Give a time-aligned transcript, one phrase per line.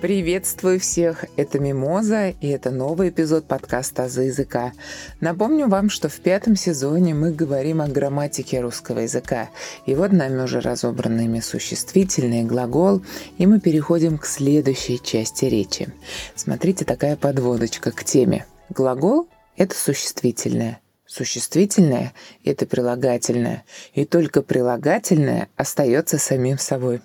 [0.00, 1.26] Приветствую всех!
[1.36, 4.72] Это Мимоза, и это новый эпизод подкаста «За языка».
[5.20, 9.50] Напомню вам, что в пятом сезоне мы говорим о грамматике русского языка.
[9.84, 13.02] И вот нами уже разобраны ими существительный глагол,
[13.36, 15.92] и мы переходим к следующей части речи.
[16.34, 18.46] Смотрите, такая подводочка к теме.
[18.70, 20.80] Глагол– это существительное–
[21.10, 22.14] Существительное—
[22.44, 23.64] это прилагательное,
[23.94, 27.00] и только прилагательное остается самим собой.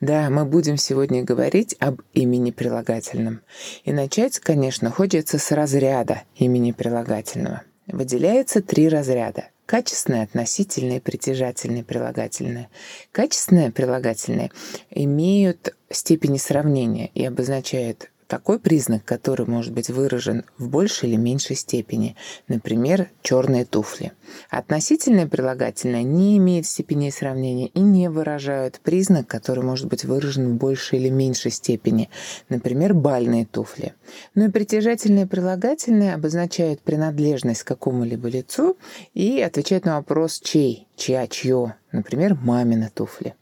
[0.00, 3.42] Да, мы будем сегодня говорить об имени прилагательном.
[3.84, 7.62] И начать, конечно, хочется с разряда имени прилагательного.
[7.86, 9.44] Выделяется три разряда.
[9.66, 12.70] Качественное, относительное, притяжательное, прилагательное.
[13.12, 14.50] Качественное прилагательное
[14.90, 21.54] имеют степени сравнения и обозначают такой признак, который может быть выражен в большей или меньшей
[21.54, 22.16] степени,
[22.48, 24.10] например, черные туфли.
[24.50, 30.54] Относительное прилагательное не имеет степени сравнения и не выражают признак, который может быть выражен в
[30.56, 32.10] большей или меньшей степени,
[32.48, 33.94] например, бальные туфли.
[34.34, 38.76] Ну и притяжательное прилагательное обозначает принадлежность к какому-либо лицу
[39.12, 43.36] и отвечает на вопрос «чей?», «чья?», «чье?», например, «мамины туфли».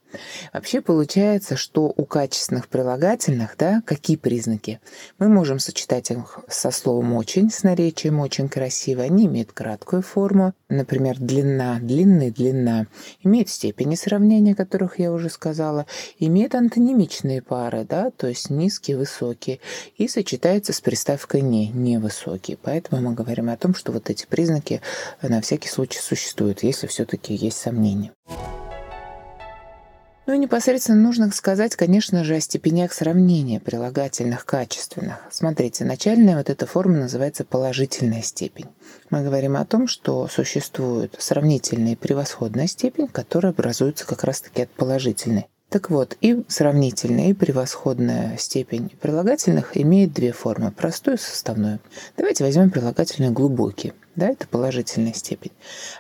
[0.53, 4.81] Вообще получается, что у качественных прилагательных, да, какие признаки?
[5.19, 9.03] Мы можем сочетать их со словом «очень», с наречием «очень красиво».
[9.03, 12.87] Они имеют краткую форму, например, длина, длинный, длина.
[13.23, 15.87] Имеют степени сравнения, которых я уже сказала.
[16.19, 19.61] Имеют антонимичные пары, да, то есть низкий, высокий.
[19.97, 22.59] И сочетаются с приставкой «не», невысокий.
[22.61, 24.81] Поэтому мы говорим о том, что вот эти признаки
[25.21, 28.13] на всякий случай существуют, если все-таки есть сомнения.
[30.25, 35.17] Ну и непосредственно нужно сказать, конечно же, о степенях сравнения прилагательных качественных.
[35.33, 38.69] Смотрите, начальная вот эта форма называется положительная степень.
[39.11, 44.71] Мы говорим о том, что существует сравнительная и превосходная степень, которая образуется как раз-таки от
[44.71, 45.49] положительной.
[45.71, 51.81] Так вот, и сравнительная, и превосходная степень прилагательных имеет две формы– простую и составную.
[52.17, 53.95] Давайте возьмем прилагательные глубокие.
[54.15, 55.53] Да, это положительная степень.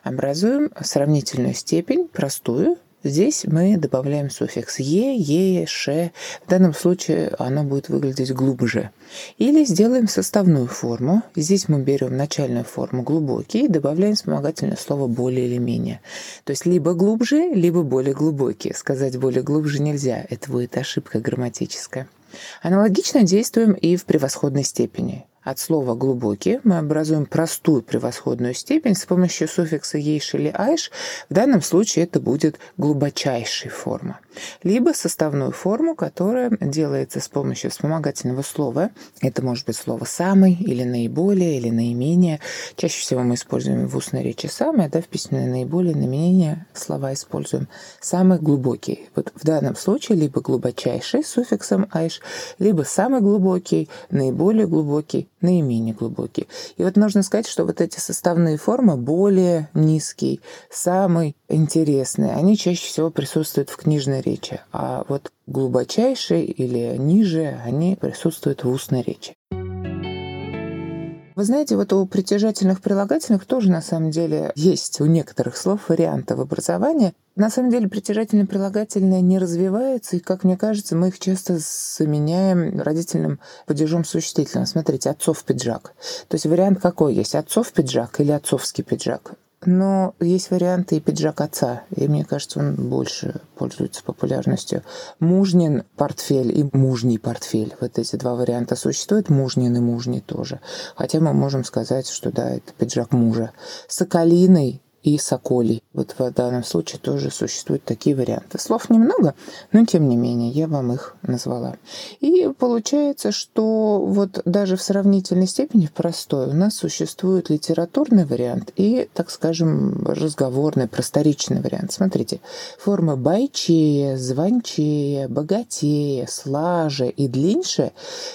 [0.04, 6.12] Образуем сравнительную степень, простую, Здесь мы добавляем суффикс «е», «е», «ше».
[6.46, 8.90] В данном случае оно будет выглядеть глубже.
[9.38, 11.22] Или сделаем составную форму.
[11.34, 16.00] Здесь мы берем начальную форму «глубокий» и добавляем вспомогательное слово «более» или «менее».
[16.44, 18.72] То есть либо глубже, либо более глубокий.
[18.72, 20.24] Сказать «более глубже» нельзя.
[20.30, 22.08] Это будет ошибка грамматическая.
[22.62, 25.24] Аналогично действуем и в превосходной степени.
[25.42, 30.92] От слова «глубокий» мы образуем простую превосходную степень с помощью суффикса «ейш» или «айш».
[31.28, 34.20] В данном случае это будет глубочайшая форма.
[34.62, 38.90] Либо составную форму, которая делается с помощью вспомогательного слова.
[39.20, 42.40] Это может быть слово «самый» или «наиболее» или «наименее».
[42.76, 47.68] Чаще всего мы используем в устной речи «самое», да, в письменной «наиболее», «наименее» слова используем.
[48.00, 49.08] «Самый глубокий».
[49.14, 52.20] Вот в данном случае либо глубочайший с суффиксом «айш»,
[52.58, 56.48] либо самый глубокий, наиболее глубокий, наименее глубокий.
[56.76, 62.86] И вот нужно сказать, что вот эти составные формы более низкий, самый интересный, они чаще
[62.86, 69.34] всего присутствуют в книжной речи, а вот глубочайшие или ниже они присутствуют в устной речи.
[71.34, 76.36] Вы знаете, вот у притяжательных прилагательных тоже на самом деле есть у некоторых слов варианты
[76.36, 77.14] в образовании.
[77.36, 82.78] На самом деле притяжательные прилагательные не развиваются, и, как мне кажется, мы их часто заменяем
[82.80, 84.66] родительным падежом существительным.
[84.66, 85.94] Смотрите, отцов пиджак.
[86.28, 87.34] То есть вариант какой есть?
[87.34, 89.32] Отцов пиджак или отцовский пиджак?
[89.64, 94.82] Но есть варианты и пиджак отца, и мне кажется, он больше пользуется популярностью.
[95.20, 97.74] Мужнин портфель и мужний портфель.
[97.80, 100.60] Вот эти два варианта существуют, мужнин и мужний тоже.
[100.96, 103.52] Хотя мы можем сказать, что да, это пиджак мужа.
[103.86, 105.82] Соколиный и соколий.
[105.92, 108.58] Вот в данном случае тоже существуют такие варианты.
[108.58, 109.34] Слов немного,
[109.72, 111.76] но тем не менее я вам их назвала.
[112.20, 118.72] И получается, что вот даже в сравнительной степени, в простой, у нас существует литературный вариант
[118.76, 121.92] и, так скажем, разговорный, просторечный вариант.
[121.92, 122.40] Смотрите,
[122.78, 127.52] формы бойчее, звончее, богатее, слаже и длиннее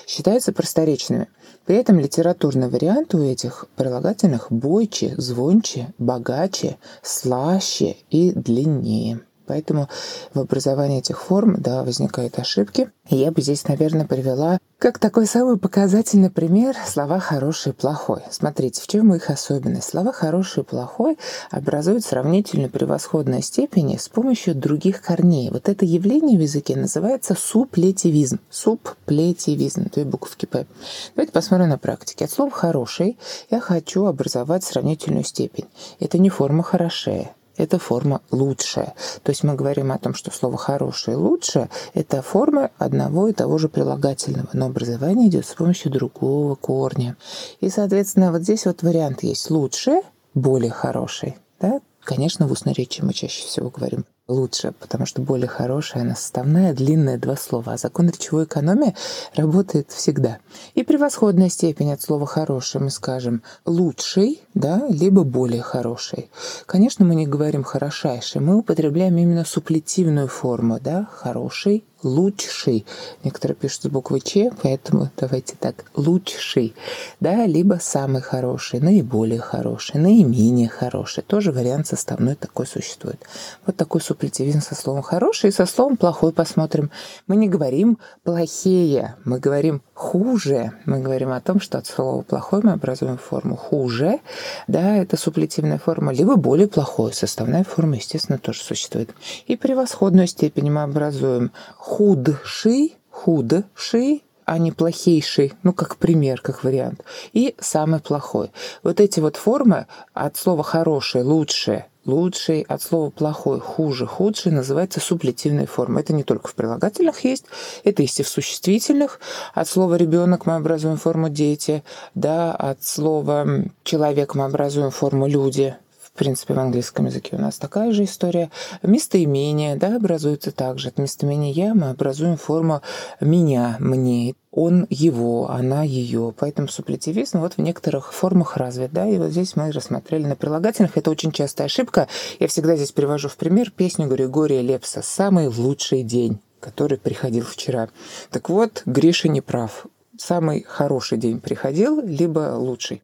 [0.05, 1.27] считаются просторечными.
[1.65, 6.56] При этом литературный вариант у этих прилагательных бойче, звонче, богаче,
[7.01, 9.26] слаще и длиннее.
[9.47, 9.87] Поэтому
[10.33, 12.91] в образовании этих форм да, возникают ошибки.
[13.09, 18.21] И я бы здесь, наверное, привела как такой самый показательный пример слова «хороший» и «плохой».
[18.29, 19.89] Смотрите, в чем их особенность.
[19.89, 21.17] Слова «хороший» и «плохой»
[21.49, 25.49] образуют сравнительно превосходной степени с помощью других корней.
[25.49, 28.39] Вот это явление в языке называется суплетивизм.
[28.51, 30.67] Суплетивизм, две буковки «п».
[31.15, 32.25] Давайте посмотрим на практике.
[32.25, 33.17] От слова «хороший»
[33.49, 35.65] я хочу образовать сравнительную степень.
[35.99, 38.93] Это не форма «хорошее», это форма лучшая.
[39.23, 43.57] То есть мы говорим о том, что слово хорошее лучшее– это форма одного и того
[43.57, 47.17] же прилагательного, но образование идет с помощью другого корня.
[47.59, 50.01] И, соответственно, вот здесь вот вариант есть лучшее,
[50.33, 51.37] более хороший.
[51.59, 51.81] Да?
[52.03, 56.73] Конечно, в устной речи мы чаще всего говорим лучше, потому что более хорошая, она составная,
[56.73, 57.73] длинная, два слова.
[57.73, 58.95] А закон речевой экономии
[59.35, 60.39] работает всегда.
[60.75, 66.29] И превосходная степень от слова «хороший» мы скажем «лучший», да, либо «более хороший».
[66.65, 72.85] Конечно, мы не говорим «хорошайший», мы употребляем именно суплетивную форму, да, «хороший», лучший.
[73.23, 76.73] Некоторые пишут с буквы Ч, поэтому давайте так, лучший,
[77.19, 81.23] да, либо самый хороший, наиболее хороший, наименее хороший.
[81.23, 83.21] Тоже вариант составной такой существует.
[83.65, 86.91] Вот такой суплетивизм со словом хороший и со словом плохой посмотрим.
[87.27, 90.73] Мы не говорим плохие, мы говорим хуже.
[90.85, 94.19] Мы говорим о том, что от слова плохой мы образуем форму хуже,
[94.67, 97.13] да, это суплетивная форма, либо более плохой.
[97.13, 99.09] Составная форма, естественно, тоже существует.
[99.47, 101.51] И превосходную степень мы образуем
[101.87, 108.51] худший, худший, а не плохейший, ну, как пример, как вариант, и самый плохой.
[108.83, 114.99] Вот эти вот формы от слова «хороший», «лучшее», лучший, от слова плохой, хуже, худший называется
[114.99, 116.03] суплетивной формой.
[116.03, 117.45] Это не только в прилагательных есть,
[117.85, 119.21] это есть и в существительных.
[119.53, 121.83] От слова ребенок мы образуем форму дети,
[122.15, 123.47] да, от слова
[123.83, 125.75] человек мы образуем форму люди,
[126.17, 128.49] в принципе, в английском языке у нас такая же история.
[128.81, 130.87] Местоимение, да, образуется также.
[130.87, 132.81] От местоимения «я» мы образуем форму
[133.21, 136.33] «меня», «мне» он его, она ее.
[136.35, 138.91] Поэтому суплетивизм вот в некоторых формах развит.
[138.91, 139.07] Да?
[139.07, 140.97] И вот здесь мы рассмотрели на прилагательных.
[140.97, 142.07] Это очень частая ошибка.
[142.39, 147.87] Я всегда здесь привожу в пример песню Григория Лепса «Самый лучший день» который приходил вчера.
[148.31, 149.85] Так вот, Гриша не прав.
[150.17, 153.03] Самый хороший день приходил, либо лучший.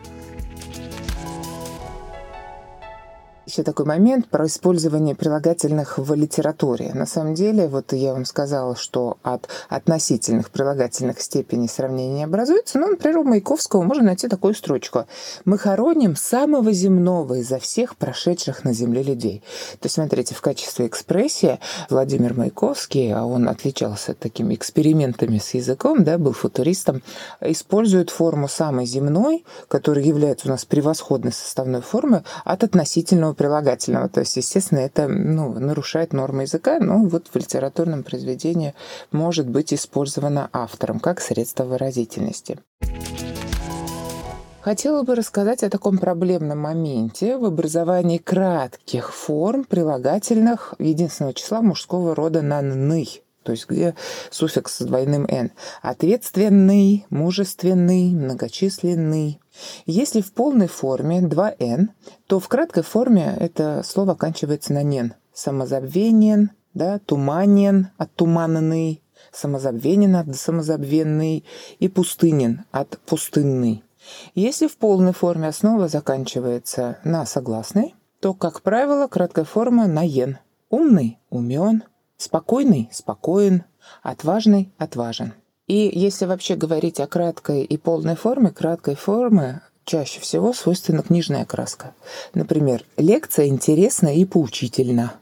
[3.51, 6.93] Еще такой момент про использование прилагательных в литературе.
[6.93, 12.79] На самом деле, вот я вам сказала, что от относительных прилагательных степеней сравнения образуется.
[12.79, 15.03] Но, например, у Маяковского можно найти такую строчку.
[15.43, 19.43] «Мы хороним самого земного изо всех прошедших на земле людей».
[19.81, 21.59] То есть, смотрите, в качестве экспрессии
[21.89, 27.03] Владимир Маяковский, а он отличался такими экспериментами с языком, да, был футуристом,
[27.41, 34.07] использует форму «самый земной», которая является у нас превосходной составной формой от относительного прилагательного.
[34.07, 38.75] То есть, естественно, это ну, нарушает нормы языка, но вот в литературном произведении
[39.11, 42.59] может быть использовано автором как средство выразительности.
[44.61, 52.13] Хотела бы рассказать о таком проблемном моменте в образовании кратких форм прилагательных единственного числа мужского
[52.13, 53.07] рода на «ны»,
[53.41, 53.95] то есть где
[54.29, 55.49] суффикс с двойным «н».
[55.81, 59.40] Ответственный, мужественный, многочисленный.
[59.85, 61.89] Если в полной форме 2n,
[62.27, 65.13] то в краткой форме это слово оканчивается на «нен».
[65.33, 71.45] Самозабвенен, да, туманен, оттуманенный, самозабвенен от самозабвенный
[71.79, 73.83] и пустынен от пустынный.
[74.35, 80.37] Если в полной форме основа заканчивается на согласной, то, как правило, краткая форма на «ен».
[80.69, 81.83] Умный– умен,
[82.17, 83.63] спокойный– спокоен,
[84.03, 85.33] отважный– отважен.
[85.71, 91.45] И если вообще говорить о краткой и полной форме, краткой формы чаще всего свойственна книжная
[91.45, 91.93] краска.
[92.33, 95.13] Например, лекция интересна и поучительна.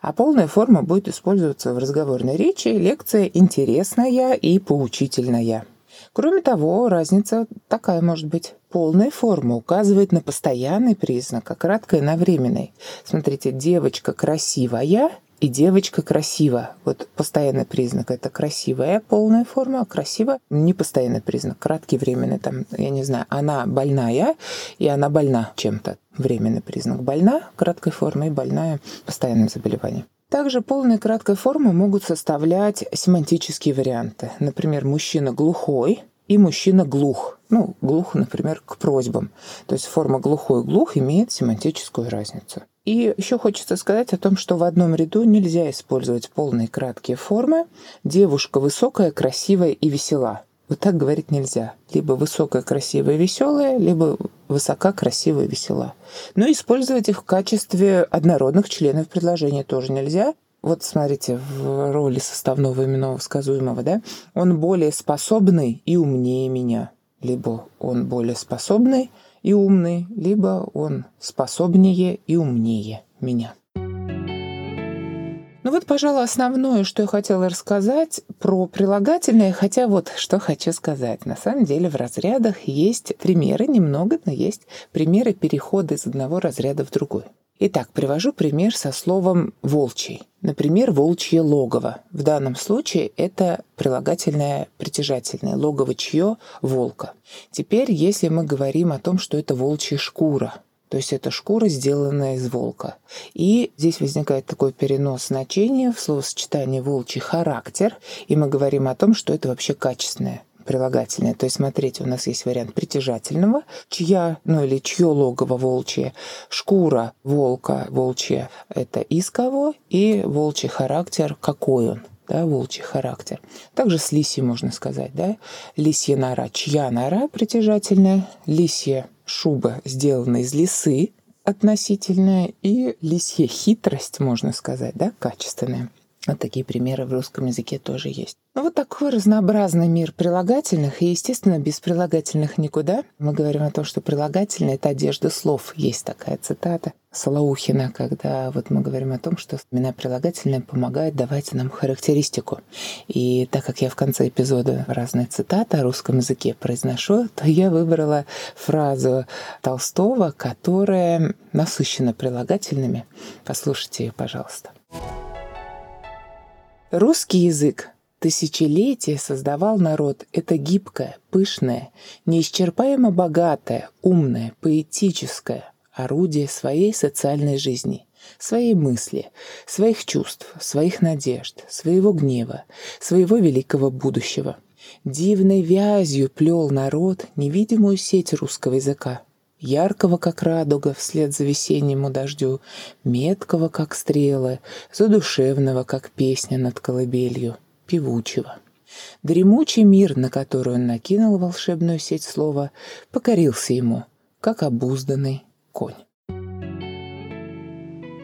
[0.00, 2.68] А полная форма будет использоваться в разговорной речи.
[2.68, 5.66] Лекция интересная и поучительная.
[6.14, 8.54] Кроме того, разница такая может быть.
[8.70, 12.72] Полная форма указывает на постоянный признак, а краткая на временный.
[13.04, 16.70] Смотрите, девочка красивая и девочка красива.
[16.84, 22.38] Вот постоянный признак– это красивая полная форма, а красиво– непостоянный признак, краткий временный.
[22.38, 24.36] Там, я не знаю, она больная,
[24.78, 25.98] и она больна чем-то.
[26.16, 30.04] Временный признак– больна краткой формой, больная– постоянное заболевание.
[30.30, 34.30] Также полная и краткая формы могут составлять семантические варианты.
[34.40, 37.37] Например, мужчина глухой и мужчина глух.
[37.50, 39.30] Ну, глух, например, к просьбам.
[39.66, 42.62] То есть форма глухой глух имеет семантическую разницу.
[42.84, 47.66] И еще хочется сказать о том, что в одном ряду нельзя использовать полные краткие формы.
[48.04, 50.42] Девушка высокая, красивая и весела.
[50.68, 51.74] Вот так говорить нельзя.
[51.92, 55.94] Либо высокая, красивая, веселая, либо высока, красивая, весела.
[56.34, 60.34] Но использовать их в качестве однородных членов предложения тоже нельзя.
[60.60, 64.02] вот смотрите, в роли составного именного сказуемого, да,
[64.34, 66.90] он более способный и умнее меня.
[67.20, 69.10] Либо он более способный
[69.42, 73.54] и умный, либо он способнее и умнее меня.
[75.64, 81.26] Ну вот, пожалуй, основное, что я хотела рассказать про прилагательные, хотя вот что хочу сказать.
[81.26, 86.84] На самом деле в разрядах есть примеры, немного, но есть примеры перехода из одного разряда
[86.84, 87.24] в другой.
[87.58, 90.27] Итак, привожу пример со словом «волчий».
[90.40, 92.02] Например, «волчье логово».
[92.12, 95.56] В данном случае это прилагательное притяжательное.
[95.56, 96.36] Логово чье?
[96.62, 97.12] Волка.
[97.50, 102.36] Теперь, если мы говорим о том, что это волчья шкура, то есть это шкура, сделанная
[102.36, 102.96] из волка.
[103.34, 109.14] И здесь возникает такой перенос значения в словосочетании «волчий характер», и мы говорим о том,
[109.14, 111.32] что это вообще качественное прилагательное.
[111.32, 116.12] То есть, смотрите, у нас есть вариант притяжательного, чья, ну или чье логово волчье,
[116.50, 123.40] шкура волка волчья– это из кого, и волчий характер– какой он да, волчий характер.
[123.74, 125.38] Также с лисьей можно сказать, да,
[125.76, 131.12] лисья нора, чья нора притяжательная, лисья шуба сделана из лисы
[131.44, 135.88] относительная, и лисья хитрость, можно сказать, да, качественная.
[136.28, 138.36] Вот такие примеры в русском языке тоже есть.
[138.54, 143.02] Ну вот такой разнообразный мир прилагательных, и, естественно, без прилагательных никуда.
[143.18, 145.72] Мы говорим о том, что прилагательные— это одежда слов.
[145.74, 151.52] Есть такая цитата Солоухина, когда вот мы говорим о том, что имена прилагательные помогают давать
[151.52, 152.60] нам характеристику.
[153.06, 157.70] И так как я в конце эпизода разные цитаты о русском языке произношу, то я
[157.70, 159.24] выбрала фразу
[159.62, 163.06] Толстого, которая насыщена прилагательными.
[163.46, 164.72] Послушайте ее, пожалуйста.
[166.90, 171.90] Русский язык тысячелетия создавал народ это гибкое, пышное,
[172.24, 178.06] неисчерпаемо богатое, умное, поэтическое орудие своей социальной жизни,
[178.38, 179.26] своей мысли,
[179.66, 182.64] своих чувств, своих надежд, своего гнева,
[183.00, 184.56] своего великого будущего.
[185.04, 189.20] Дивной вязью плел народ невидимую сеть русского языка–
[189.60, 192.60] яркого, как радуга, вслед за весеннему дождю,
[193.04, 194.60] меткого, как стрелы,
[194.92, 198.58] задушевного, как песня над колыбелью, певучего.
[199.22, 202.70] Дремучий мир, на который он накинул волшебную сеть слова,
[203.10, 204.04] покорился ему,
[204.40, 205.94] как обузданный конь.